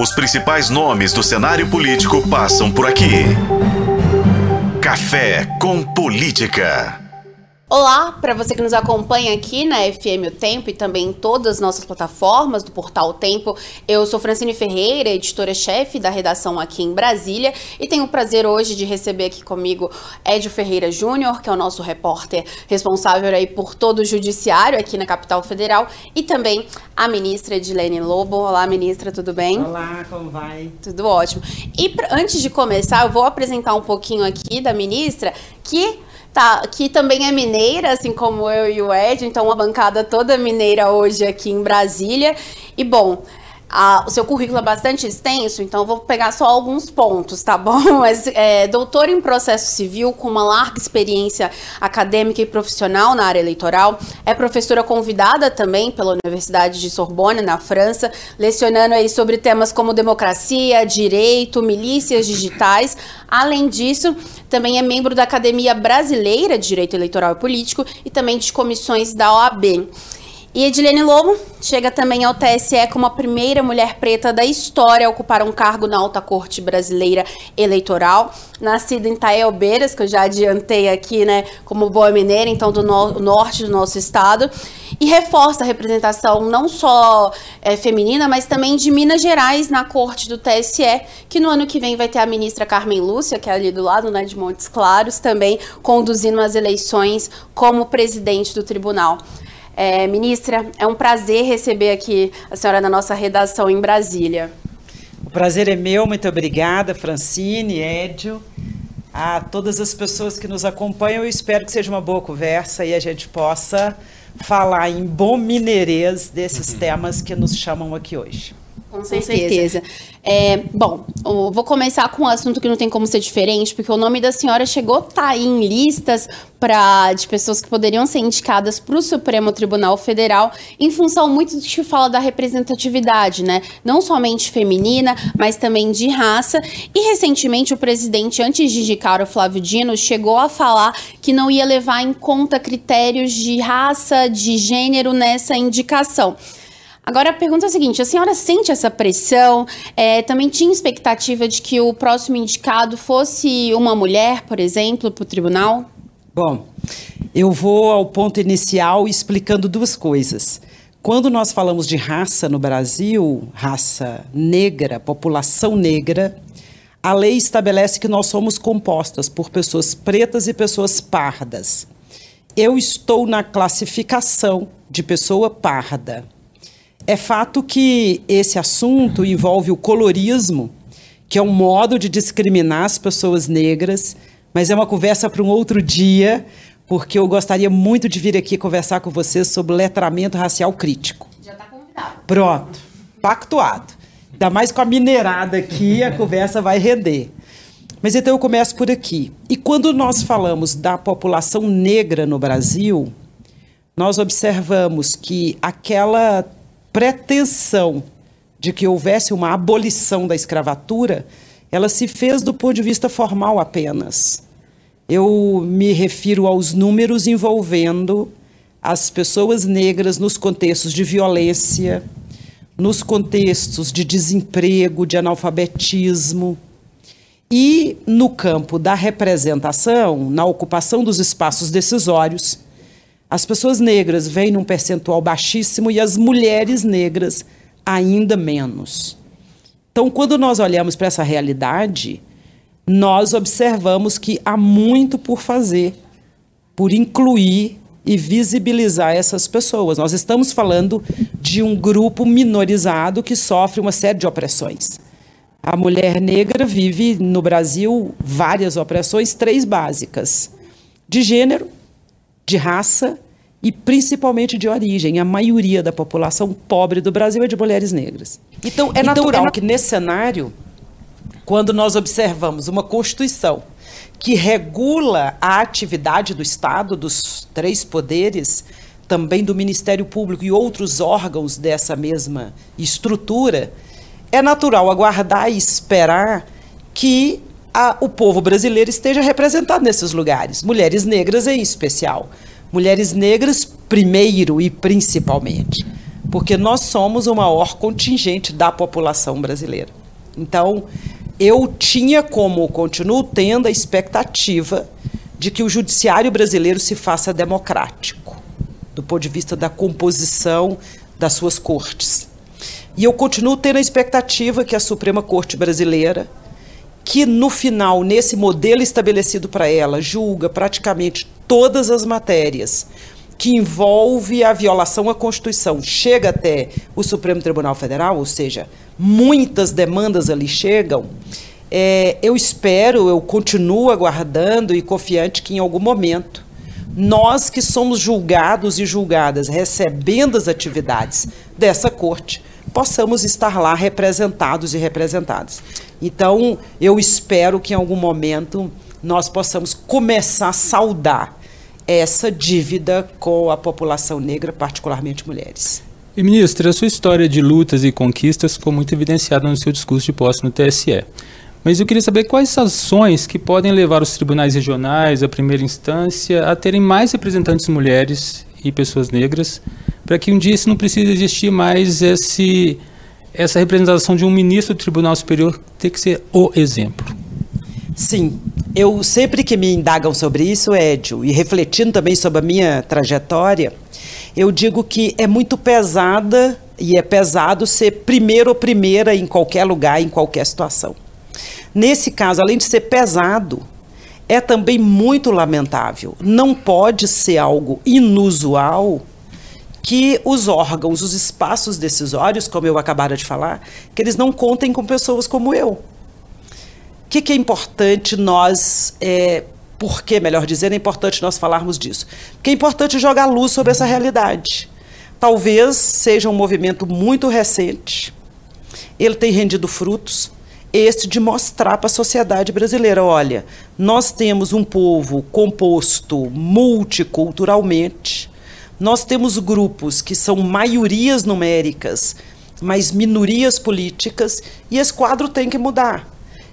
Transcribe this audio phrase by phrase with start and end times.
[0.00, 3.24] Os principais nomes do cenário político passam por aqui.
[4.80, 7.07] Café com Política.
[7.70, 11.56] Olá, para você que nos acompanha aqui na FM O Tempo e também em todas
[11.56, 13.54] as nossas plataformas do portal O Tempo,
[13.86, 18.74] eu sou Francine Ferreira, editora-chefe da redação aqui em Brasília e tenho o prazer hoje
[18.74, 19.90] de receber aqui comigo
[20.24, 24.96] Edio Ferreira Júnior, que é o nosso repórter responsável aí por todo o judiciário aqui
[24.96, 26.66] na capital federal e também
[26.96, 28.38] a ministra Edilene Lobo.
[28.38, 29.62] Olá, ministra, tudo bem?
[29.62, 30.72] Olá, como vai?
[30.82, 31.42] Tudo ótimo.
[31.78, 36.62] E pra, antes de começar, eu vou apresentar um pouquinho aqui da ministra que tá,
[36.66, 40.90] que também é mineira, assim como eu e o Ed, então uma bancada toda mineira
[40.90, 42.34] hoje aqui em Brasília.
[42.76, 43.22] E bom,
[43.70, 47.78] a, o seu currículo é bastante extenso, então vou pegar só alguns pontos, tá bom?
[48.00, 51.50] Mas é, doutor em processo civil, com uma larga experiência
[51.80, 57.58] acadêmica e profissional na área eleitoral, é professora convidada também pela Universidade de Sorbonne, na
[57.58, 62.96] França, lecionando aí sobre temas como democracia, direito, milícias digitais.
[63.28, 64.16] Além disso,
[64.48, 69.12] também é membro da Academia Brasileira de Direito Eleitoral e Político e também de comissões
[69.12, 69.88] da OAB.
[70.58, 75.08] E Edilene Lobo chega também ao TSE como a primeira mulher preta da história a
[75.08, 77.24] ocupar um cargo na Alta Corte Brasileira
[77.56, 78.34] Eleitoral.
[78.60, 83.20] Nascida em Taelbeiras, que eu já adiantei aqui, né, como boa mineira, então do no
[83.20, 84.50] norte do nosso estado.
[85.00, 87.30] E reforça a representação não só
[87.62, 91.78] é, feminina, mas também de Minas Gerais na Corte do TSE, que no ano que
[91.78, 94.66] vem vai ter a ministra Carmen Lúcia, que é ali do lado, né, de Montes
[94.66, 99.18] Claros, também conduzindo as eleições como presidente do tribunal.
[99.80, 104.50] É, ministra, é um prazer receber aqui a senhora na nossa redação em Brasília.
[105.24, 108.42] O prazer é meu, muito obrigada, Francine, Édio,
[109.14, 111.22] a todas as pessoas que nos acompanham.
[111.22, 113.96] Eu espero que seja uma boa conversa e a gente possa
[114.42, 118.57] falar em bom mineirês desses temas que nos chamam aqui hoje.
[118.90, 119.32] Com certeza.
[119.32, 119.82] Com certeza.
[120.22, 123.96] É, bom, vou começar com um assunto que não tem como ser diferente, porque o
[123.96, 128.18] nome da senhora chegou a estar tá em listas pra, de pessoas que poderiam ser
[128.18, 133.62] indicadas para o Supremo Tribunal Federal, em função muito de que fala da representatividade, né?
[133.84, 136.60] Não somente feminina, mas também de raça.
[136.94, 141.50] E recentemente o presidente, antes de indicar o Flávio Dino, chegou a falar que não
[141.50, 146.36] ia levar em conta critérios de raça, de gênero nessa indicação.
[147.08, 149.66] Agora a pergunta é a seguinte: a senhora sente essa pressão?
[149.96, 155.22] É, também tinha expectativa de que o próximo indicado fosse uma mulher, por exemplo, para
[155.22, 155.90] o tribunal?
[156.34, 156.66] Bom,
[157.34, 160.60] eu vou ao ponto inicial explicando duas coisas.
[161.00, 166.38] Quando nós falamos de raça no Brasil, raça negra, população negra,
[167.02, 171.88] a lei estabelece que nós somos compostas por pessoas pretas e pessoas pardas.
[172.54, 176.26] Eu estou na classificação de pessoa parda.
[177.08, 180.68] É fato que esse assunto envolve o colorismo,
[181.26, 184.14] que é um modo de discriminar as pessoas negras,
[184.52, 186.44] mas é uma conversa para um outro dia,
[186.86, 191.26] porque eu gostaria muito de vir aqui conversar com vocês sobre letramento racial crítico.
[191.42, 192.16] Já está convidado.
[192.26, 192.78] Pronto,
[193.22, 193.94] pactuado.
[194.30, 197.30] Ainda mais com a minerada aqui, a conversa vai render.
[198.02, 199.32] Mas então eu começo por aqui.
[199.48, 203.10] E quando nós falamos da população negra no Brasil,
[203.96, 206.44] nós observamos que aquela
[206.92, 208.02] pretensão
[208.58, 211.26] de que houvesse uma abolição da escravatura,
[211.70, 214.42] ela se fez do ponto de vista formal apenas.
[215.08, 218.30] Eu me refiro aos números envolvendo
[218.82, 222.02] as pessoas negras nos contextos de violência,
[222.76, 226.58] nos contextos de desemprego, de analfabetismo.
[227.50, 232.58] E no campo da representação, na ocupação dos espaços decisórios,
[233.30, 237.44] as pessoas negras vêm num percentual baixíssimo e as mulheres negras
[237.84, 239.18] ainda menos.
[239.92, 242.22] Então, quando nós olhamos para essa realidade,
[242.86, 245.94] nós observamos que há muito por fazer,
[246.74, 249.98] por incluir e visibilizar essas pessoas.
[249.98, 251.02] Nós estamos falando
[251.38, 254.98] de um grupo minorizado que sofre uma série de opressões.
[255.62, 260.50] A mulher negra vive no Brasil várias opressões, três básicas:
[261.06, 261.68] de gênero,
[262.48, 263.18] de raça
[263.62, 265.18] e principalmente de origem.
[265.18, 268.40] A maioria da população pobre do Brasil é de mulheres negras.
[268.64, 270.50] Então, é então, natural é que nesse cenário,
[271.44, 273.62] quando nós observamos uma Constituição
[274.18, 278.64] que regula a atividade do Estado, dos três poderes,
[279.06, 283.72] também do Ministério Público e outros órgãos dessa mesma estrutura,
[284.32, 286.46] é natural aguardar e esperar
[286.94, 287.42] que
[287.72, 292.28] a, o povo brasileiro esteja representado nesses lugares, mulheres negras em especial.
[292.70, 295.86] Mulheres negras, primeiro e principalmente.
[296.30, 299.88] porque nós somos o maior contingente da população brasileira.
[300.36, 300.84] Então,
[301.40, 304.88] eu tinha como, continuo tendo a expectativa
[305.38, 308.36] de que o judiciário brasileiro se faça democrático,
[308.94, 310.76] do ponto de vista da composição
[311.18, 312.28] das suas cortes.
[312.96, 316.28] E eu continuo tendo a expectativa que a Suprema Corte Brasileira,
[317.08, 322.86] que no final, nesse modelo estabelecido para ela, julga praticamente todas as matérias
[323.38, 328.68] que envolve a violação à Constituição, chega até o Supremo Tribunal Federal, ou seja,
[328.98, 331.06] muitas demandas ali chegam,
[331.70, 336.44] é, eu espero, eu continuo aguardando e confiante que em algum momento
[336.94, 341.26] nós que somos julgados e julgadas recebendo as atividades
[341.56, 342.42] dessa corte,
[342.72, 345.62] possamos estar lá representados e representadas.
[346.00, 348.70] Então, eu espero que em algum momento
[349.02, 351.38] nós possamos começar a saudar
[351.86, 355.82] essa dívida com a população negra, particularmente mulheres.
[356.16, 360.06] E ministra, a sua história de lutas e conquistas ficou muito evidenciada no seu discurso
[360.06, 361.04] de posse no TSE.
[361.64, 366.50] Mas eu queria saber quais ações que podem levar os tribunais regionais, a primeira instância,
[366.50, 369.60] a terem mais representantes mulheres e pessoas negras,
[370.04, 372.78] para que um dia isso não precise existir mais esse,
[373.32, 377.06] essa representação de um ministro do Tribunal Superior ter que ser o exemplo.
[377.94, 378.38] Sim,
[378.74, 383.72] eu sempre que me indagam sobre isso, Edio, e refletindo também sobre a minha trajetória,
[384.36, 389.64] eu digo que é muito pesada e é pesado ser primeiro ou primeira em qualquer
[389.64, 390.94] lugar, em qualquer situação.
[391.74, 393.62] Nesse caso, além de ser pesado,
[394.28, 396.14] é também muito lamentável.
[396.20, 399.00] Não pode ser algo inusual
[399.82, 404.70] que os órgãos, os espaços decisórios, como eu acabara de falar, que eles não contem
[404.70, 405.70] com pessoas como eu.
[405.70, 405.82] O
[407.08, 409.44] que, que é importante nós, é,
[409.78, 412.06] por que, melhor dizendo, é importante nós falarmos disso?
[412.34, 414.68] Porque é importante jogar luz sobre essa realidade.
[415.18, 418.12] Talvez seja um movimento muito recente,
[418.98, 420.30] ele tem rendido frutos,
[420.72, 423.44] este de mostrar para a sociedade brasileira, olha,
[423.78, 428.30] nós temos um povo composto multiculturalmente,
[428.78, 432.14] nós temos grupos que são maiorias numéricas,
[432.60, 436.06] mas minorias políticas, e esse quadro tem que mudar.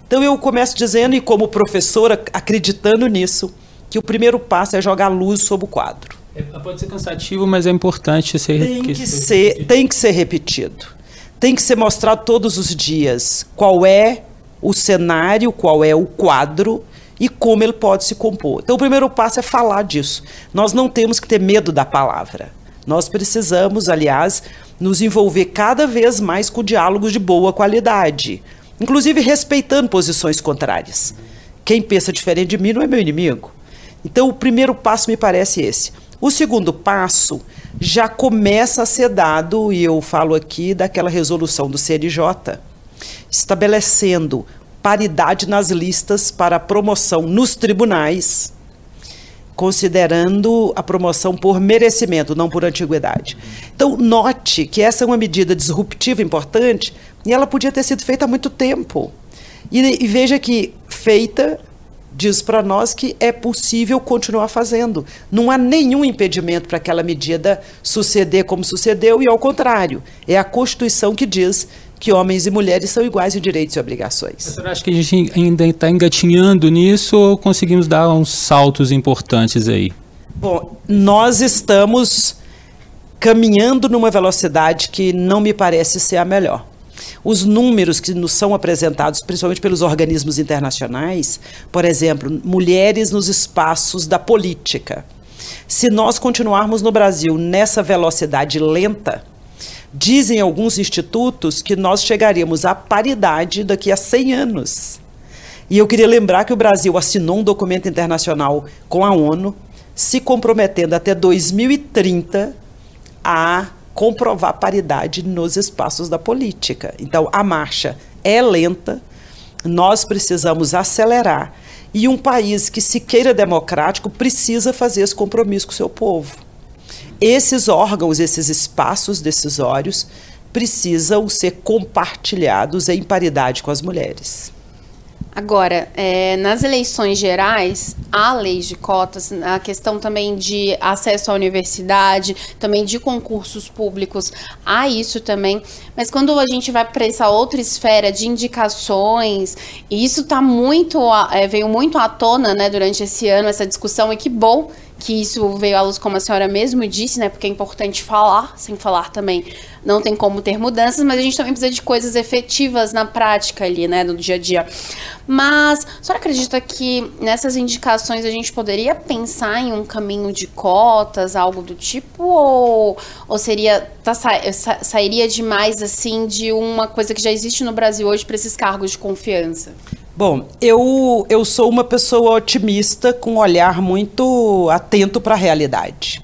[0.07, 3.53] Então eu começo dizendo, e como professora, acreditando nisso,
[3.89, 6.17] que o primeiro passo é jogar luz sobre o quadro.
[6.35, 10.11] É, pode ser cansativo, mas é importante ser tem que, que ser, tem que ser
[10.11, 10.94] repetido
[11.39, 14.23] tem que ser mostrado todos os dias qual é
[14.61, 16.83] o cenário, qual é o quadro
[17.19, 18.61] e como ele pode se compor.
[18.63, 20.23] Então, o primeiro passo é falar disso.
[20.53, 22.51] Nós não temos que ter medo da palavra.
[22.85, 24.43] Nós precisamos, aliás,
[24.79, 28.43] nos envolver cada vez mais com diálogos de boa qualidade,
[28.79, 31.15] inclusive respeitando posições contrárias.
[31.63, 33.51] Quem pensa diferente de mim não é meu inimigo.
[34.03, 35.91] Então, o primeiro passo me parece esse.
[36.21, 37.41] O segundo passo
[37.79, 42.59] já começa a ser dado, e eu falo aqui daquela resolução do CNJ,
[43.29, 44.45] estabelecendo
[44.81, 48.53] paridade nas listas para promoção nos tribunais,
[49.55, 53.37] considerando a promoção por merecimento, não por antiguidade.
[53.75, 56.93] Então, note que essa é uma medida disruptiva importante
[57.25, 59.11] e ela podia ter sido feita há muito tempo.
[59.71, 61.59] E, e veja que feita
[62.15, 65.05] diz para nós que é possível continuar fazendo.
[65.31, 70.43] Não há nenhum impedimento para aquela medida suceder como sucedeu, e ao contrário, é a
[70.43, 71.67] Constituição que diz
[71.99, 74.35] que homens e mulheres são iguais em direitos e obrigações.
[74.37, 79.67] Você acha que a gente ainda está engatinhando nisso ou conseguimos dar uns saltos importantes
[79.67, 79.91] aí?
[80.35, 82.35] Bom, nós estamos
[83.19, 86.65] caminhando numa velocidade que não me parece ser a melhor
[87.23, 91.39] os números que nos são apresentados, principalmente pelos organismos internacionais,
[91.71, 95.05] por exemplo, mulheres nos espaços da política.
[95.67, 99.23] Se nós continuarmos no Brasil nessa velocidade lenta,
[99.93, 104.99] dizem alguns institutos que nós chegaríamos à paridade daqui a 100 anos.
[105.69, 109.55] E eu queria lembrar que o Brasil assinou um documento internacional com a ONU,
[109.95, 112.55] se comprometendo até 2030
[113.23, 116.93] a comprovar paridade nos espaços da política.
[116.99, 119.01] Então, a marcha é lenta,
[119.63, 121.53] nós precisamos acelerar.
[121.93, 126.35] E um país que se queira democrático precisa fazer esse compromisso com o seu povo.
[127.21, 130.05] Esses órgãos, esses espaços decisórios,
[130.51, 134.51] precisam ser compartilhados em paridade com as mulheres.
[135.35, 141.33] Agora, é, nas eleições gerais, há leis de cotas, a questão também de acesso à
[141.33, 144.31] universidade, também de concursos públicos,
[144.65, 145.61] há isso também.
[145.93, 149.57] Mas quando a gente vai para essa outra esfera de indicações,
[149.89, 151.01] e isso tá muito,
[151.33, 154.71] é, veio muito à tona né, durante esse ano, essa discussão, e que bom
[155.05, 157.29] que isso veio à luz, como a senhora mesmo disse, né?
[157.29, 159.45] Porque é importante falar, sem falar também
[159.85, 163.65] não tem como ter mudanças, mas a gente também precisa de coisas efetivas na prática
[163.65, 164.67] ali, né, no dia a dia.
[165.27, 170.47] Mas a senhora acredita que nessas indicações a gente poderia pensar em um caminho de
[170.47, 172.97] cotas, algo do tipo, ou,
[173.27, 174.39] ou seria tá, sa,
[174.81, 178.89] sairia demais assim de uma coisa que já existe no Brasil hoje para esses cargos
[178.89, 179.75] de confiança?
[180.17, 186.23] Bom, eu, eu sou uma pessoa otimista com um olhar muito atento para a realidade.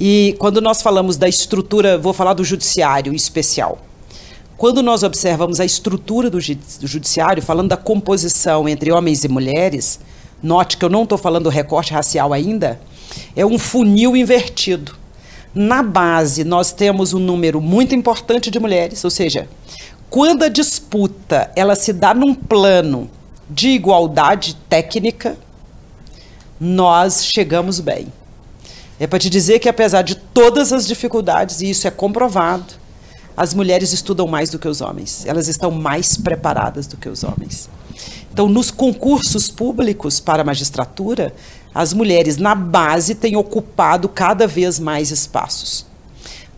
[0.00, 3.76] E quando nós falamos da estrutura, vou falar do judiciário em especial.
[4.56, 10.00] Quando nós observamos a estrutura do, do judiciário, falando da composição entre homens e mulheres,
[10.42, 12.80] note que eu não estou falando recorte racial ainda,
[13.36, 14.96] é um funil invertido.
[15.54, 19.46] Na base, nós temos um número muito importante de mulheres, ou seja,
[20.08, 23.10] quando a disputa ela se dá num plano
[23.48, 25.36] de igualdade técnica,
[26.60, 28.12] nós chegamos bem.
[28.98, 32.74] É para te dizer que apesar de todas as dificuldades, e isso é comprovado,
[33.36, 35.26] as mulheres estudam mais do que os homens.
[35.26, 37.68] Elas estão mais preparadas do que os homens.
[38.32, 41.34] Então, nos concursos públicos para a magistratura,
[41.74, 45.84] as mulheres na base têm ocupado cada vez mais espaços.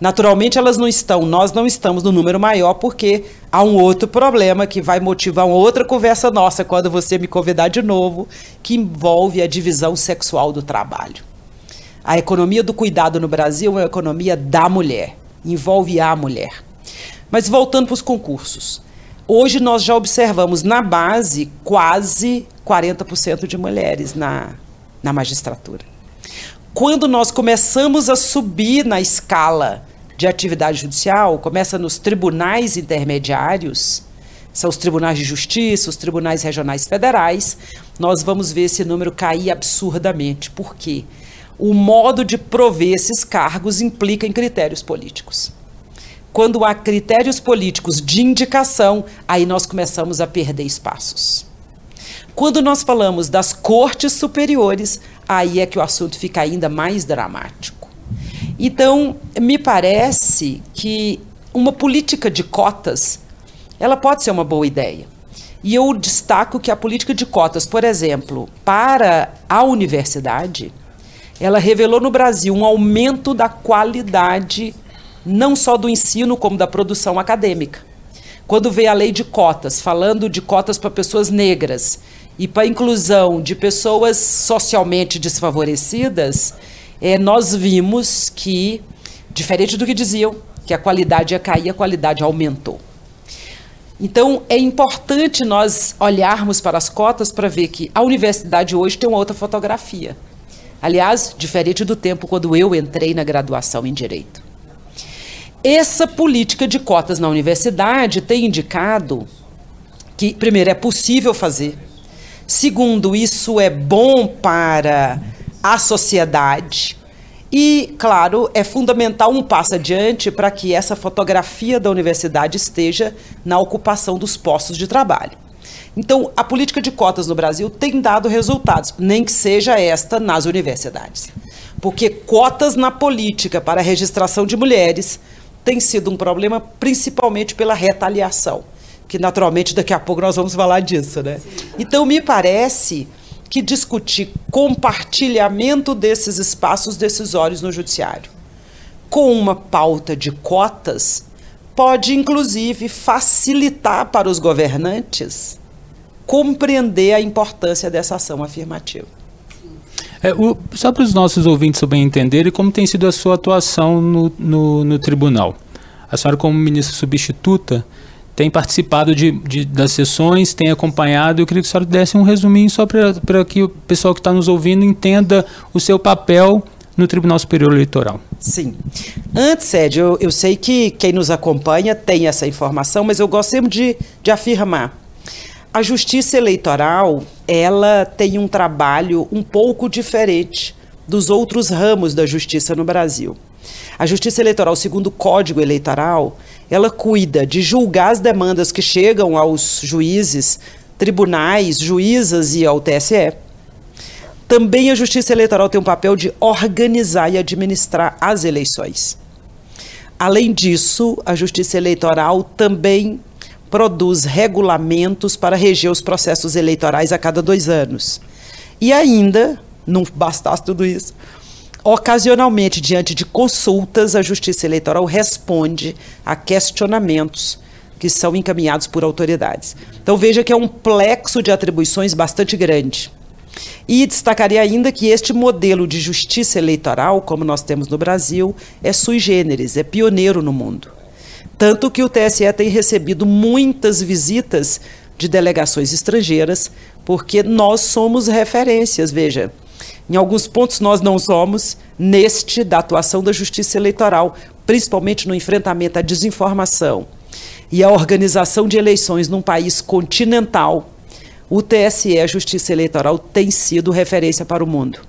[0.01, 4.67] Naturalmente, elas não estão, nós não estamos no número maior, porque há um outro problema
[4.67, 8.29] que vai motivar uma outra conversa nossa quando você me convidar de novo,
[8.63, 11.25] que envolve a divisão sexual do trabalho.
[12.05, 16.63] A economia do cuidado no Brasil é uma economia da mulher, envolve a mulher.
[17.29, 18.81] Mas voltando para os concursos.
[19.27, 24.51] Hoje nós já observamos na base quase 40% de mulheres na,
[25.03, 25.85] na magistratura.
[26.73, 29.88] Quando nós começamos a subir na escala
[30.19, 34.03] de atividade judicial, começa nos tribunais intermediários,
[34.53, 37.57] são os tribunais de justiça, os tribunais regionais federais,
[38.01, 40.51] nós vamos ver esse número cair absurdamente.
[40.51, 41.05] Por quê?
[41.57, 45.53] O modo de prover esses cargos implica em critérios políticos.
[46.33, 51.47] Quando há critérios políticos de indicação, aí nós começamos a perder espaços.
[52.35, 57.78] Quando nós falamos das cortes superiores, aí é que o assunto fica ainda mais dramático.
[58.59, 61.21] Então, me parece que
[61.55, 63.21] uma política de cotas,
[63.79, 65.07] ela pode ser uma boa ideia.
[65.63, 70.73] E eu destaco que a política de cotas, por exemplo, para a universidade,
[71.41, 74.75] ela revelou no Brasil um aumento da qualidade
[75.25, 77.81] não só do ensino, como da produção acadêmica.
[78.47, 82.01] Quando veio a lei de cotas, falando de cotas para pessoas negras
[82.39, 86.55] e para inclusão de pessoas socialmente desfavorecidas,
[87.01, 88.83] é, nós vimos que,
[89.31, 90.37] diferente do que diziam,
[90.67, 92.81] que a qualidade ia cair, a qualidade aumentou.
[94.01, 99.09] Então, é importante nós olharmos para as cotas para ver que a universidade hoje tem
[99.09, 100.17] uma outra fotografia.
[100.81, 104.41] Aliás, diferente do tempo quando eu entrei na graduação em Direito.
[105.65, 109.27] Essa política de cotas na universidade tem indicado
[110.17, 111.77] que, primeiro, é possível fazer.
[112.47, 115.21] Segundo, isso é bom para
[115.73, 116.97] a sociedade.
[117.51, 123.59] E, claro, é fundamental um passo adiante para que essa fotografia da universidade esteja na
[123.59, 125.33] ocupação dos postos de trabalho.
[125.97, 130.45] Então, a política de cotas no Brasil tem dado resultados, nem que seja esta nas
[130.45, 131.29] universidades.
[131.81, 135.19] Porque cotas na política para a registração de mulheres
[135.65, 138.63] tem sido um problema principalmente pela retaliação,
[139.07, 141.41] que naturalmente daqui a pouco nós vamos falar disso, né?
[141.79, 143.09] Então, me parece
[143.49, 148.31] que discutir compartilhamento desses espaços decisórios no judiciário
[149.09, 151.25] com uma pauta de cotas
[151.75, 155.59] pode inclusive facilitar para os governantes
[156.27, 159.07] compreender a importância dessa ação afirmativa.
[160.23, 164.01] É, o, só para os nossos ouvintes bem entenderem como tem sido a sua atuação
[164.01, 165.57] no, no, no tribunal.
[166.11, 167.87] A senhora, como ministra substituta,
[168.39, 171.43] tem participado de, de, das sessões, tem acompanhado.
[171.43, 174.33] Eu queria que a senhora desse um resuminho só para que o pessoal que está
[174.33, 176.63] nos ouvindo entenda o seu papel
[176.97, 178.21] no Tribunal Superior Eleitoral.
[178.39, 178.77] Sim.
[179.35, 183.51] Antes, Ed, eu, eu sei que quem nos acompanha tem essa informação, mas eu gosto
[183.51, 184.97] sempre de, de afirmar
[185.75, 190.77] a justiça eleitoral, ela tem um trabalho um pouco diferente
[191.09, 193.37] dos outros ramos da justiça no Brasil.
[193.99, 196.39] A justiça eleitoral, segundo o Código Eleitoral,
[196.71, 200.61] ela cuida de julgar as demandas que chegam aos juízes,
[200.99, 203.33] tribunais, juízas e ao TSE.
[204.47, 209.19] Também a justiça eleitoral tem um papel de organizar e administrar as eleições.
[210.19, 213.21] Além disso, a justiça eleitoral também
[213.71, 218.21] produz regulamentos para reger os processos eleitorais a cada dois anos.
[218.81, 221.15] E ainda, não bastasse tudo isso.
[221.91, 227.59] Ocasionalmente, diante de consultas, a Justiça Eleitoral responde a questionamentos
[227.99, 229.75] que são encaminhados por autoridades.
[230.03, 233.11] Então veja que é um plexo de atribuições bastante grande.
[233.89, 238.55] E destacaria ainda que este modelo de justiça eleitoral, como nós temos no Brasil,
[238.85, 240.93] é sui generis, é pioneiro no mundo.
[241.57, 244.79] Tanto que o TSE tem recebido muitas visitas
[245.17, 246.71] de delegações estrangeiras,
[247.03, 249.51] porque nós somos referências, veja.
[250.09, 254.35] Em alguns pontos nós não somos, neste da atuação da justiça eleitoral,
[254.67, 257.07] principalmente no enfrentamento à desinformação
[257.71, 260.91] e à organização de eleições num país continental,
[261.51, 265.01] o TSE, a Justiça Eleitoral, tem sido referência para o mundo.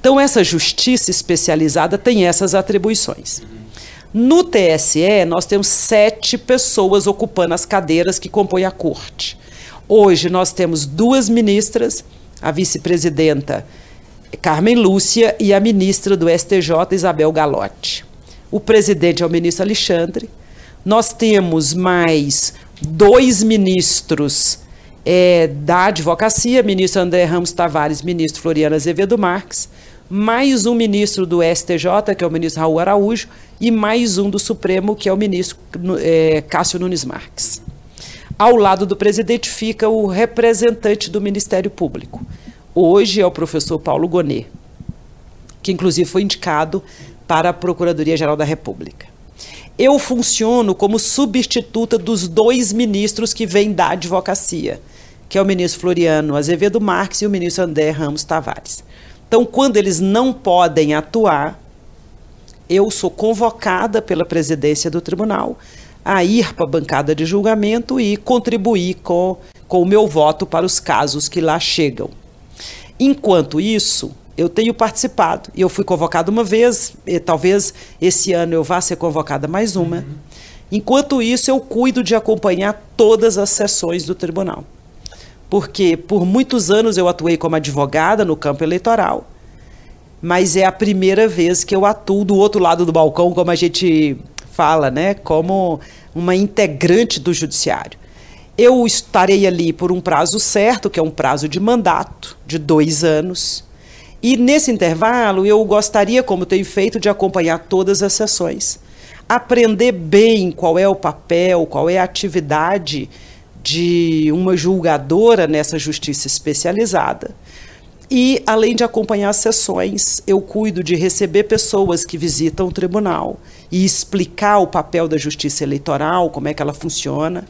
[0.00, 3.42] Então, essa justiça especializada tem essas atribuições.
[4.12, 9.38] No TSE, nós temos sete pessoas ocupando as cadeiras que compõem a corte.
[9.88, 12.04] Hoje, nós temos duas ministras,
[12.40, 13.64] a vice-presidenta
[14.36, 18.04] Carmen Lúcia e a ministra do STJ, Isabel Galotti.
[18.50, 20.28] O presidente é o ministro Alexandre.
[20.84, 24.60] Nós temos mais dois ministros
[25.04, 29.68] é, da advocacia, ministro André Ramos Tavares, ministro Floriano Azevedo Marques
[30.10, 33.28] mais um ministro do STJ, que é o ministro Raul Araújo,
[33.60, 35.58] e mais um do Supremo, que é o ministro
[36.00, 37.60] é, Cássio Nunes Marques.
[38.38, 42.24] Ao lado do presidente fica o representante do Ministério Público.
[42.74, 44.46] Hoje é o professor Paulo Gonet,
[45.62, 46.82] que inclusive foi indicado
[47.26, 49.06] para a Procuradoria-Geral da República.
[49.78, 54.80] Eu funciono como substituta dos dois ministros que vêm da advocacia,
[55.28, 58.82] que é o ministro Floriano Azevedo Marques e o ministro André Ramos Tavares.
[59.26, 61.60] Então, quando eles não podem atuar,
[62.68, 65.58] eu sou convocada pela presidência do tribunal
[66.04, 70.64] a ir para a bancada de julgamento e contribuir com, com o meu voto para
[70.64, 72.10] os casos que lá chegam.
[72.98, 78.54] Enquanto isso, eu tenho participado, e eu fui convocada uma vez, e talvez esse ano
[78.54, 79.98] eu vá ser convocada mais uma.
[79.98, 80.14] Uhum.
[80.70, 84.64] Enquanto isso, eu cuido de acompanhar todas as sessões do tribunal
[85.48, 89.26] porque por muitos anos eu atuei como advogada no campo eleitoral,
[90.20, 93.54] mas é a primeira vez que eu atuo do outro lado do balcão, como a
[93.54, 94.16] gente
[94.52, 95.80] fala, né, como
[96.14, 97.98] uma integrante do judiciário.
[98.58, 103.04] Eu estarei ali por um prazo certo, que é um prazo de mandato de dois
[103.04, 103.62] anos.
[104.20, 108.80] E nesse intervalo eu gostaria, como tenho feito, de acompanhar todas as sessões,
[109.28, 113.08] aprender bem qual é o papel, qual é a atividade
[113.62, 117.30] de uma julgadora nessa justiça especializada.
[118.10, 123.38] E, além de acompanhar as sessões, eu cuido de receber pessoas que visitam o tribunal
[123.70, 127.46] e explicar o papel da justiça eleitoral, como é que ela funciona.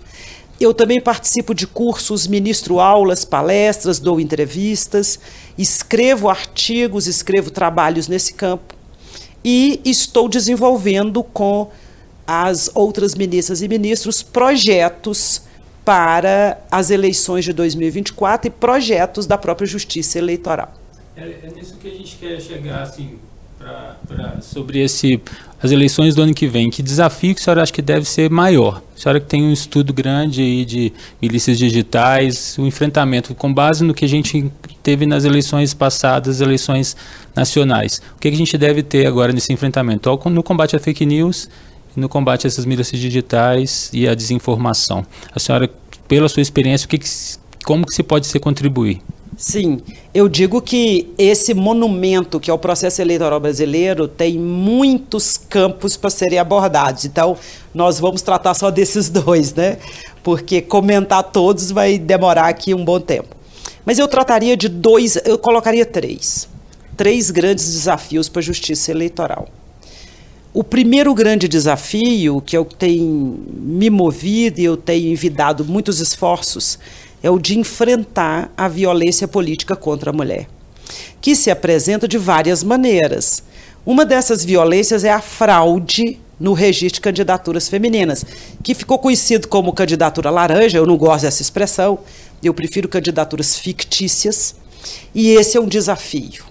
[0.60, 5.18] Eu também participo de cursos, ministro aulas, palestras, dou entrevistas,
[5.56, 8.74] escrevo artigos, escrevo trabalhos nesse campo
[9.44, 11.70] e estou desenvolvendo com
[12.26, 15.42] as outras ministras e ministros projetos
[15.84, 20.74] para as eleições de 2024 e projetos da própria justiça eleitoral.
[21.16, 23.12] É, é nisso que a gente quer chegar, assim,
[23.58, 25.20] pra, pra, sobre esse,
[25.62, 26.68] as eleições do ano que vem.
[26.68, 28.82] Que desafio que a senhora acha que deve ser maior?
[28.98, 33.94] Senhora que tem um estudo grande aí de milícias digitais, o enfrentamento com base no
[33.94, 34.50] que a gente
[34.82, 36.96] teve nas eleições passadas, eleições
[37.34, 38.02] nacionais.
[38.16, 40.10] O que a gente deve ter agora nesse enfrentamento?
[40.30, 41.48] No combate à fake news
[41.96, 45.04] no combate a essas milícias digitais e a desinformação.
[45.34, 45.68] A senhora,
[46.06, 47.08] pela sua experiência, o que, que
[47.64, 49.02] como que se pode se contribuir?
[49.38, 49.80] Sim,
[50.12, 56.10] eu digo que esse monumento que é o processo eleitoral brasileiro tem muitos campos para
[56.10, 57.04] serem abordados.
[57.04, 57.36] Então,
[57.72, 59.78] nós vamos tratar só desses dois, né?
[60.24, 63.28] Porque comentar todos vai demorar aqui um bom tempo.
[63.86, 66.48] Mas eu trataria de dois, eu colocaria três.
[66.96, 69.46] Três grandes desafios para a justiça eleitoral.
[70.52, 76.76] O primeiro grande desafio que eu tenho me movido e eu tenho envidado muitos esforços
[77.22, 80.48] é o de enfrentar a violência política contra a mulher,
[81.20, 83.42] que se apresenta de várias maneiras.
[83.84, 88.24] Uma dessas violências é a fraude no registro de candidaturas femininas,
[88.62, 91.98] que ficou conhecido como candidatura laranja, eu não gosto dessa expressão,
[92.42, 94.54] eu prefiro candidaturas fictícias,
[95.14, 96.44] e esse é um desafio.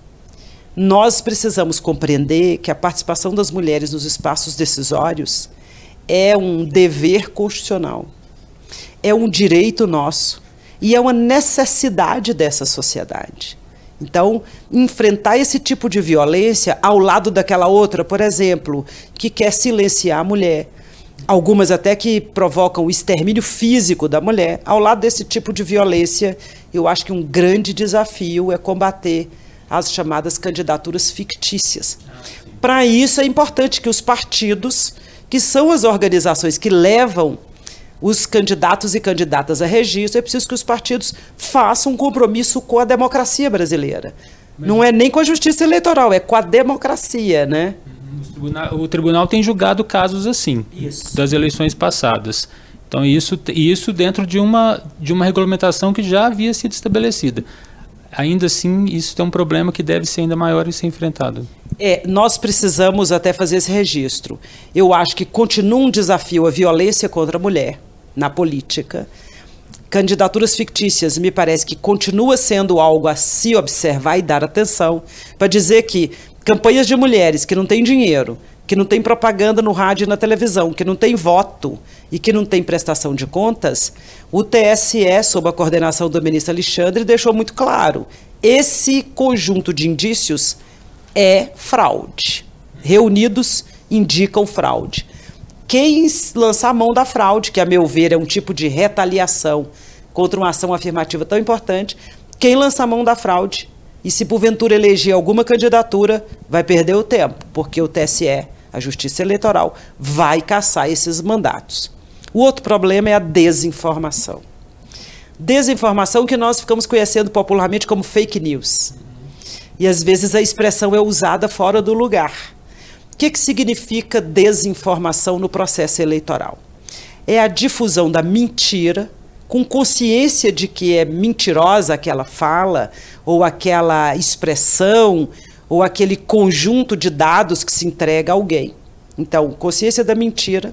[0.76, 5.50] Nós precisamos compreender que a participação das mulheres nos espaços decisórios
[6.08, 8.06] é um dever constitucional,
[9.02, 10.42] é um direito nosso
[10.82, 13.58] e é uma necessidade dessa sociedade.
[14.02, 18.86] Então, enfrentar esse tipo de violência ao lado daquela outra, por exemplo,
[19.16, 20.70] que quer silenciar a mulher,
[21.28, 26.38] algumas até que provocam o extermínio físico da mulher, ao lado desse tipo de violência,
[26.72, 29.28] eu acho que um grande desafio é combater
[29.70, 31.98] as chamadas candidaturas fictícias.
[32.62, 34.94] Para isso é importante que os partidos,
[35.30, 37.38] que são as organizações que levam
[38.02, 42.80] os candidatos e candidatas a registro, é preciso que os partidos façam um compromisso com
[42.80, 44.14] a democracia brasileira.
[44.58, 47.76] Não é nem com a justiça eleitoral, é com a democracia, né?
[48.72, 51.16] O tribunal tem julgado casos assim, Isso.
[51.16, 52.48] das eleições passadas.
[52.88, 57.44] Então, isso, isso dentro de uma, de uma regulamentação que já havia sido estabelecida.
[58.10, 61.46] Ainda assim, isso tem um problema que deve ser ainda maior e ser enfrentado.
[61.78, 64.40] É, nós precisamos até fazer esse registro.
[64.74, 67.78] Eu acho que continua um desafio a violência contra a mulher
[68.18, 69.08] na política.
[69.90, 75.04] Candidaturas fictícias, me parece que continua sendo algo a se observar e dar atenção,
[75.38, 76.12] para dizer que
[76.44, 80.18] campanhas de mulheres que não têm dinheiro, que não tem propaganda no rádio e na
[80.18, 81.80] televisão, que não tem voto
[82.12, 83.94] e que não tem prestação de contas,
[84.30, 88.06] o TSE, sob a coordenação do ministro Alexandre, deixou muito claro:
[88.44, 90.58] esse conjunto de indícios
[91.16, 92.46] é fraude.
[92.82, 95.06] Reunidos indicam fraude.
[95.68, 99.68] Quem lançar a mão da fraude, que a meu ver é um tipo de retaliação
[100.14, 101.98] contra uma ação afirmativa tão importante,
[102.40, 103.70] quem lança a mão da fraude
[104.02, 109.22] e se porventura eleger alguma candidatura, vai perder o tempo, porque o TSE, a Justiça
[109.22, 111.92] Eleitoral, vai caçar esses mandatos.
[112.34, 114.42] O outro problema é a desinformação.
[115.38, 118.94] Desinformação que nós ficamos conhecendo popularmente como fake news.
[119.78, 122.57] E às vezes a expressão é usada fora do lugar.
[123.18, 126.60] O que, que significa desinformação no processo eleitoral?
[127.26, 129.10] É a difusão da mentira,
[129.48, 132.92] com consciência de que é mentirosa aquela fala,
[133.26, 135.30] ou aquela expressão,
[135.68, 138.76] ou aquele conjunto de dados que se entrega a alguém.
[139.18, 140.72] Então, consciência da mentira,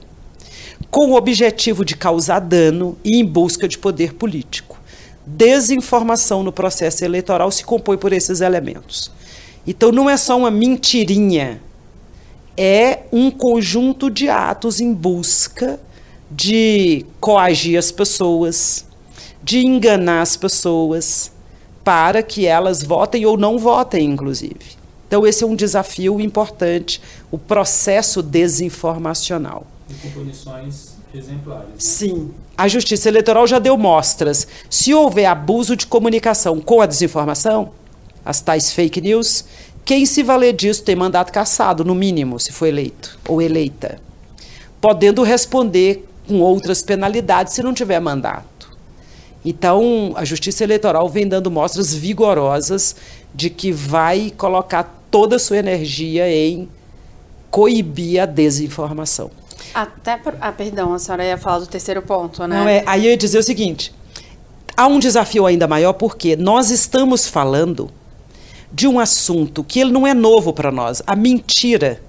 [0.90, 4.78] com o objetivo de causar dano e em busca de poder político.
[5.24, 9.11] Desinformação no processo eleitoral se compõe por esses elementos.
[9.66, 11.59] Então, não é só uma mentirinha
[12.57, 15.81] é um conjunto de atos em busca
[16.31, 18.85] de coagir as pessoas,
[19.43, 21.33] de enganar as pessoas,
[21.83, 24.85] para que elas votem ou não votem, inclusive.
[25.07, 29.67] Então, esse é um desafio importante, o processo desinformacional.
[29.88, 31.69] E com punições exemplares.
[31.69, 31.75] Né?
[31.79, 32.31] Sim.
[32.57, 34.49] A Justiça Eleitoral já deu mostras.
[34.71, 37.71] Se houver abuso de comunicação com a desinformação,
[38.25, 39.45] as tais fake news,
[39.85, 44.01] quem se valer disso tem mandato cassado, no mínimo, se for eleito ou eleita,
[44.81, 48.73] podendo responder com outras penalidades se não tiver mandato.
[49.44, 52.97] Então, a Justiça Eleitoral vem dando mostras vigorosas
[53.35, 56.66] de que vai colocar toda a sua energia em
[57.51, 59.31] coibir a desinformação.
[59.75, 60.35] Até por...
[60.40, 62.59] Ah, perdão, a senhora ia falar do terceiro ponto, né?
[62.59, 63.94] Não, é, aí eu ia dizer o seguinte:
[64.77, 67.90] há um desafio ainda maior porque nós estamos falando
[68.75, 71.01] de um assunto que ele não é novo para nós.
[71.07, 72.03] A mentira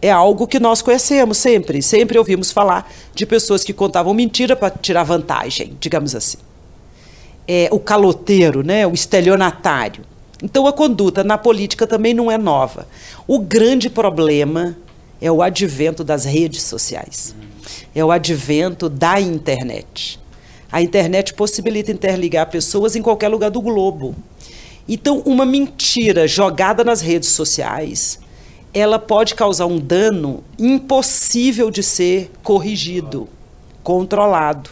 [0.00, 1.82] é algo que nós conhecemos sempre.
[1.82, 6.38] Sempre ouvimos falar de pessoas que contavam mentira para tirar vantagem, digamos assim.
[7.46, 10.02] É, o caloteiro, né, o estelionatário.
[10.42, 12.88] Então a conduta na política também não é nova.
[13.26, 14.74] O grande problema
[15.20, 17.34] é o advento das redes sociais.
[17.94, 20.18] É o advento da internet.
[20.72, 24.14] A internet possibilita interligar pessoas em qualquer lugar do globo.
[24.92, 28.18] Então, uma mentira jogada nas redes sociais,
[28.74, 33.28] ela pode causar um dano impossível de ser corrigido,
[33.84, 34.68] controlado.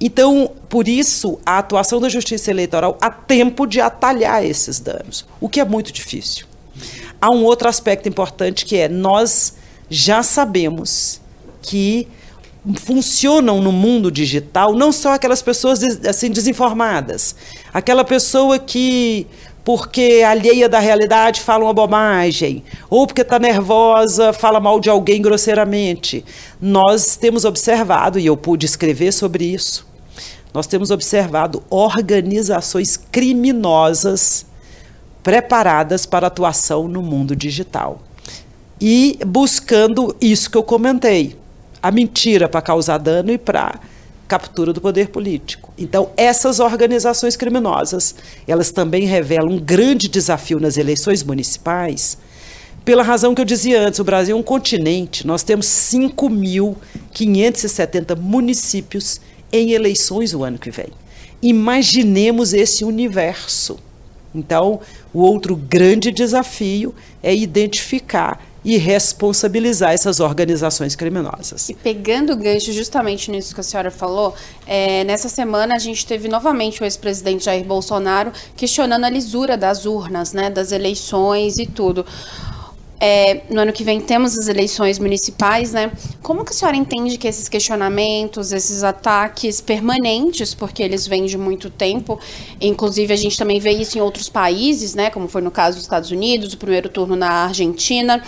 [0.00, 5.48] Então, por isso, a atuação da Justiça Eleitoral há tempo de atalhar esses danos, o
[5.48, 6.44] que é muito difícil.
[7.20, 9.54] Há um outro aspecto importante que é nós
[9.88, 11.20] já sabemos
[11.62, 12.08] que
[12.76, 17.34] funcionam no mundo digital não só aquelas pessoas assim desinformadas,
[17.72, 19.26] aquela pessoa que
[19.64, 25.20] porque alheia da realidade fala uma bobagem, ou porque está nervosa fala mal de alguém
[25.20, 26.24] grosseiramente.
[26.58, 29.86] Nós temos observado, e eu pude escrever sobre isso,
[30.54, 34.46] nós temos observado organizações criminosas
[35.22, 38.00] preparadas para atuação no mundo digital.
[38.80, 41.36] E buscando isso que eu comentei,
[41.82, 43.80] a mentira para causar dano e para
[44.26, 45.72] captura do poder político.
[45.78, 48.14] Então, essas organizações criminosas,
[48.46, 52.18] elas também revelam um grande desafio nas eleições municipais,
[52.88, 59.20] pela razão que eu dizia antes, o Brasil é um continente, nós temos 5.570 municípios
[59.52, 60.88] em eleições o ano que vem.
[61.42, 63.78] Imaginemos esse universo.
[64.34, 64.80] Então,
[65.12, 71.70] o outro grande desafio é identificar e responsabilizar essas organizações criminosas.
[71.70, 74.34] E pegando o gancho justamente nisso que a senhora falou,
[74.66, 79.86] é, nessa semana a gente teve novamente o ex-presidente Jair Bolsonaro questionando a lisura das
[79.86, 82.04] urnas, né, das eleições e tudo.
[83.00, 85.92] É, no ano que vem temos as eleições municipais, né?
[86.20, 91.38] Como que a senhora entende que esses questionamentos, esses ataques permanentes, porque eles vêm de
[91.38, 92.18] muito tempo,
[92.60, 95.10] inclusive a gente também vê isso em outros países, né?
[95.10, 98.22] Como foi no caso dos Estados Unidos, o primeiro turno na Argentina.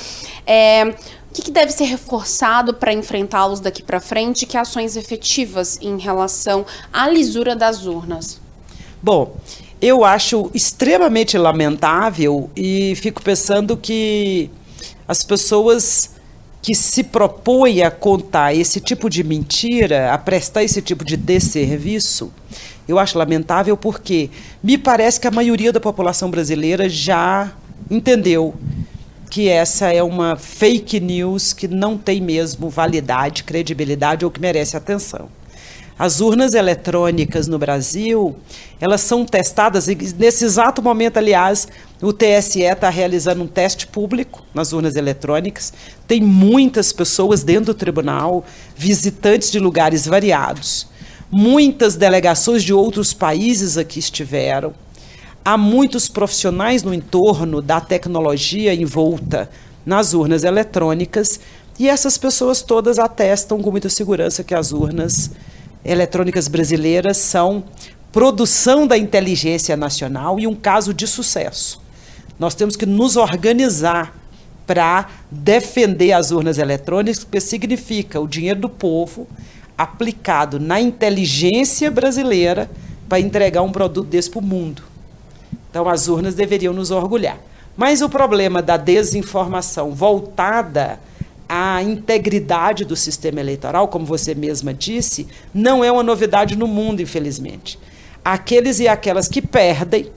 [0.47, 0.95] É,
[1.31, 4.47] o que, que, deve ser reforçado para enfrentá-los daqui para frente?
[4.47, 8.41] Que ações efetivas em relação à lisura das urnas?
[9.01, 9.37] Bom,
[9.81, 14.51] eu acho extremamente lamentável e fico pensando que
[15.07, 16.11] as pessoas
[16.63, 22.33] que se propõem a contar esse tipo de mentira, a prestar esse tipo de desserviço,
[22.87, 24.31] eu acho lamentável porque
[24.63, 27.53] me parece que a maioria da população brasileira já
[27.91, 28.55] entendeu
[29.31, 34.77] que essa é uma fake news que não tem mesmo validade, credibilidade ou que merece
[34.77, 35.29] atenção.
[36.01, 38.35] As urnas eletrônicas no Brasil,
[38.81, 41.69] elas são testadas, e nesse exato momento, aliás,
[42.01, 45.75] o TSE está realizando um teste público nas urnas eletrônicas.
[46.09, 50.87] Tem muitas pessoas dentro do tribunal, visitantes de lugares variados.
[51.31, 54.73] Muitas delegações de outros países aqui estiveram.
[55.45, 59.51] Há muitos profissionais no entorno da tecnologia envolta
[59.85, 61.41] nas urnas eletrônicas.
[61.79, 65.31] E essas pessoas todas atestam com muita segurança que as urnas
[65.85, 67.65] eletrônicas brasileiras são
[68.13, 71.81] produção da inteligência nacional e um caso de sucesso.
[72.39, 74.17] Nós temos que nos organizar
[74.67, 79.27] para defender as urnas eletrônicas, porque significa o dinheiro do povo
[79.77, 82.71] aplicado na inteligência brasileira
[83.09, 84.83] para entregar um produto desse para o mundo.
[85.71, 87.39] Então, as urnas deveriam nos orgulhar.
[87.77, 91.01] Mas o problema da desinformação voltada
[91.53, 97.03] a integridade do sistema eleitoral, como você mesma disse, não é uma novidade no mundo,
[97.03, 97.77] infelizmente.
[98.25, 100.13] Aqueles e aquelas que perdem,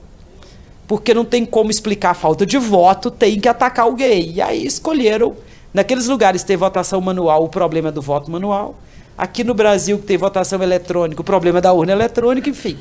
[0.86, 4.30] porque não tem como explicar a falta de voto, tem que atacar alguém.
[4.30, 5.34] E aí escolheram,
[5.72, 8.78] naqueles lugares que tem votação manual, o problema do voto manual.
[9.18, 12.78] Aqui no Brasil, que tem votação eletrônica, o problema da urna eletrônica, enfim.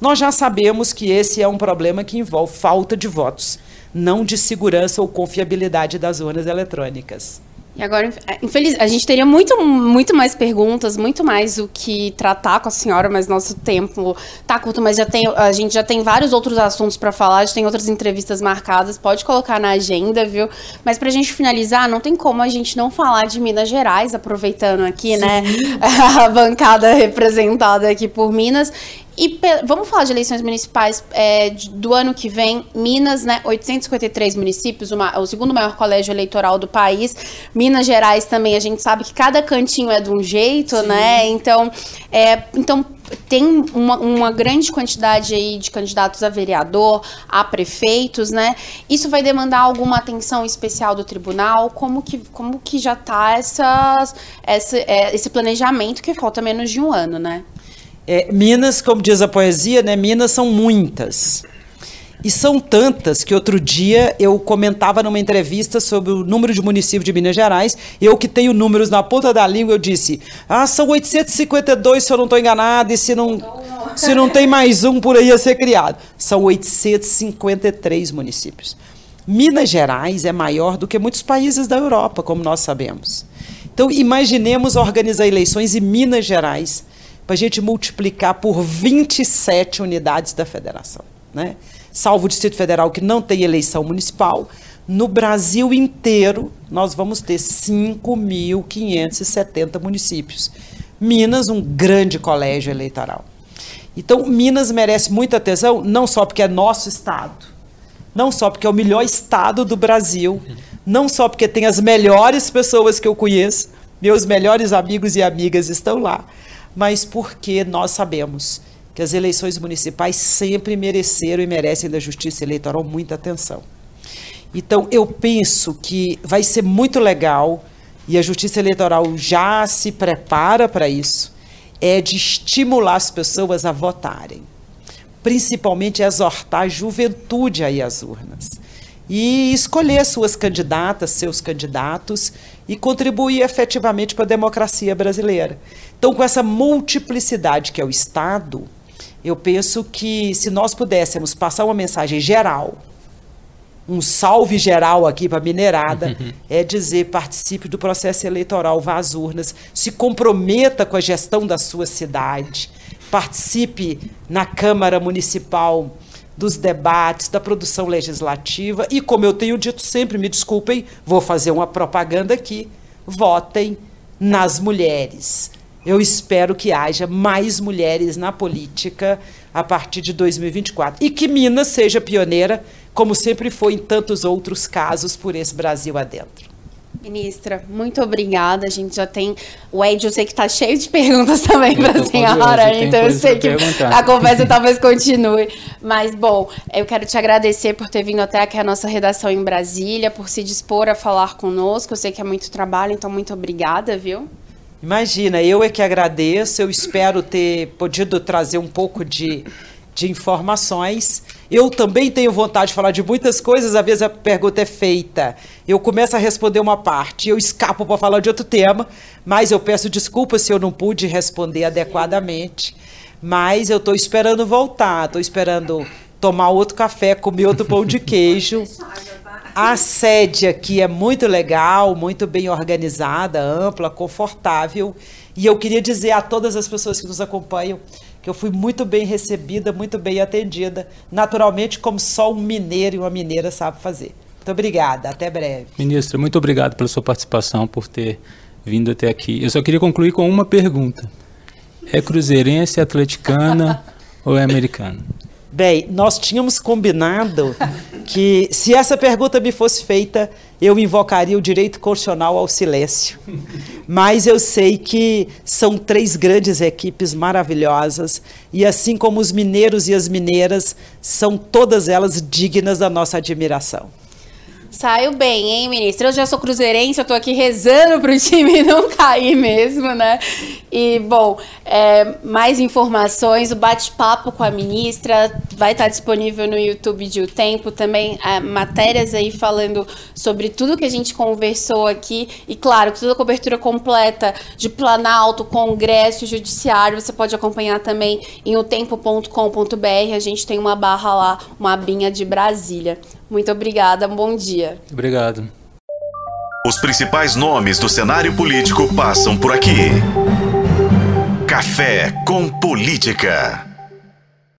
[0.00, 3.58] Nós já sabemos que esse é um problema que envolve falta de votos,
[3.92, 7.47] não de segurança ou confiabilidade das urnas eletrônicas.
[7.78, 12.10] E agora, é, infeliz, a gente teria muito, muito mais perguntas, muito mais o que
[12.16, 15.84] tratar com a senhora, mas nosso tempo tá curto, mas já tem, a gente já
[15.84, 20.24] tem vários outros assuntos para falar, já tem outras entrevistas marcadas, pode colocar na agenda,
[20.24, 20.48] viu?
[20.84, 24.80] Mas pra gente finalizar, não tem como a gente não falar de Minas Gerais, aproveitando
[24.80, 25.62] aqui, né, Sim.
[25.62, 25.78] né,
[26.24, 28.72] a bancada representada aqui por Minas.
[29.18, 32.64] E vamos falar de eleições municipais é, do ano que vem.
[32.72, 33.40] Minas, né?
[33.42, 37.16] 853 municípios, uma, o segundo maior colégio eleitoral do país.
[37.52, 40.86] Minas Gerais também, a gente sabe que cada cantinho é de um jeito, Sim.
[40.86, 41.26] né?
[41.26, 41.68] Então,
[42.12, 42.86] é, então
[43.28, 48.54] tem uma, uma, grande quantidade aí de candidatos a vereador, a prefeitos, né?
[48.88, 51.70] Isso vai demandar alguma atenção especial do tribunal?
[51.70, 56.80] Como que, como que já está essa, essa, é, esse planejamento que falta menos de
[56.80, 57.42] um ano, né?
[58.10, 59.94] É, Minas, como diz a poesia, né?
[59.94, 61.42] Minas são muitas.
[62.24, 67.04] E são tantas que outro dia eu comentava numa entrevista sobre o número de municípios
[67.04, 67.76] de Minas Gerais.
[68.00, 72.16] Eu que tenho números na ponta da língua, eu disse: ah, são 852 se eu
[72.16, 73.38] não estou enganado, e se não,
[73.94, 75.98] se não tem mais um por aí a ser criado.
[76.16, 78.74] São 853 municípios.
[79.26, 83.26] Minas Gerais é maior do que muitos países da Europa, como nós sabemos.
[83.66, 86.87] Então, imaginemos organizar eleições em Minas Gerais
[87.28, 91.04] para a gente multiplicar por 27 unidades da federação.
[91.34, 91.56] Né?
[91.92, 94.48] Salvo o Distrito Federal, que não tem eleição municipal,
[94.88, 100.50] no Brasil inteiro nós vamos ter 5.570 municípios.
[100.98, 103.26] Minas, um grande colégio eleitoral.
[103.94, 107.44] Então, Minas merece muita atenção, não só porque é nosso estado,
[108.14, 110.40] não só porque é o melhor estado do Brasil,
[110.86, 113.68] não só porque tem as melhores pessoas que eu conheço,
[114.00, 116.24] meus melhores amigos e amigas estão lá,
[116.78, 118.60] mas porque nós sabemos
[118.94, 123.64] que as eleições municipais sempre mereceram e merecem da Justiça Eleitoral muita atenção.
[124.54, 127.64] Então, eu penso que vai ser muito legal,
[128.06, 131.34] e a Justiça Eleitoral já se prepara para isso,
[131.80, 134.44] é de estimular as pessoas a votarem.
[135.20, 138.50] Principalmente exortar a juventude a ir às urnas
[139.08, 142.32] e escolher suas candidatas, seus candidatos
[142.68, 145.58] e contribuir efetivamente para a democracia brasileira.
[145.98, 148.68] Então, com essa multiplicidade que é o Estado,
[149.24, 152.76] eu penso que se nós pudéssemos passar uma mensagem geral
[153.88, 156.14] um salve geral aqui para a minerada,
[156.48, 161.56] é dizer participe do processo eleitoral, vá às urnas, se comprometa com a gestão da
[161.56, 162.70] sua cidade,
[163.10, 165.96] participe na Câmara Municipal
[166.38, 171.50] dos debates, da produção legislativa e, como eu tenho dito sempre, me desculpem, vou fazer
[171.50, 172.68] uma propaganda aqui,
[173.04, 173.76] votem
[174.20, 175.50] nas mulheres.
[175.84, 179.18] Eu espero que haja mais mulheres na política
[179.52, 184.68] a partir de 2024 e que Minas seja pioneira, como sempre foi em tantos outros
[184.68, 186.48] casos por esse Brasil adentro.
[187.02, 188.66] Ministra, muito obrigada.
[188.66, 189.34] A gente já tem.
[189.70, 193.10] O Ed, eu sei que está cheio de perguntas também para a senhora, então eu
[193.12, 193.48] sei que
[193.84, 195.48] a conversa talvez continue.
[195.80, 199.42] Mas, bom, eu quero te agradecer por ter vindo até aqui a nossa redação em
[199.42, 201.92] Brasília, por se dispor a falar conosco.
[201.92, 204.28] Eu sei que é muito trabalho, então muito obrigada, viu?
[204.82, 206.62] Imagina, eu é que agradeço.
[206.62, 209.44] Eu espero ter podido trazer um pouco de,
[209.94, 211.22] de informações.
[211.50, 215.34] Eu também tenho vontade de falar de muitas coisas, às vezes a pergunta é feita.
[215.66, 218.86] Eu começo a responder uma parte, eu escapo para falar de outro tema,
[219.24, 222.76] mas eu peço desculpas se eu não pude responder adequadamente.
[223.22, 225.86] Mas eu estou esperando voltar, estou esperando
[226.20, 228.64] tomar outro café, comer outro pão de queijo.
[229.54, 234.94] A sede aqui é muito legal, muito bem organizada, ampla, confortável.
[235.34, 237.80] E eu queria dizer a todas as pessoas que nos acompanham
[238.28, 242.98] que eu fui muito bem recebida, muito bem atendida, naturalmente, como só um mineiro e
[242.98, 244.14] uma mineira sabe fazer.
[244.36, 245.64] Muito obrigada, até breve.
[245.78, 248.20] Ministra, muito obrigado pela sua participação, por ter
[248.66, 249.42] vindo até aqui.
[249.42, 251.10] Eu só queria concluir com uma pergunta:
[251.90, 253.82] é cruzeirense, atleticana
[254.22, 254.98] ou é americana?
[255.50, 257.56] Bem, nós tínhamos combinado
[258.04, 263.18] que se essa pergunta me fosse feita, eu invocaria o direito constitucional ao silêncio.
[263.86, 268.20] Mas eu sei que são três grandes equipes maravilhosas
[268.52, 273.88] e assim como os mineiros e as mineiras, são todas elas dignas da nossa admiração.
[274.78, 276.06] Saiu bem, hein, ministra?
[276.06, 280.20] Eu já sou cruzeirense, eu tô aqui rezando pro time não cair mesmo, né?
[280.70, 287.08] E, bom, é, mais informações, o bate-papo com a ministra vai estar disponível no YouTube
[287.08, 292.28] de O Tempo, também é, matérias aí falando sobre tudo que a gente conversou aqui
[292.46, 298.56] e, claro, toda a cobertura completa de Planalto, Congresso, Judiciário, você pode acompanhar também em
[298.56, 303.00] otempo.com.br, a gente tem uma barra lá, uma abinha de Brasília.
[303.30, 304.78] Muito obrigada, um bom dia.
[304.90, 305.48] Obrigado.
[306.66, 309.90] Os principais nomes do cenário político passam por aqui.
[311.46, 313.67] Café com Política.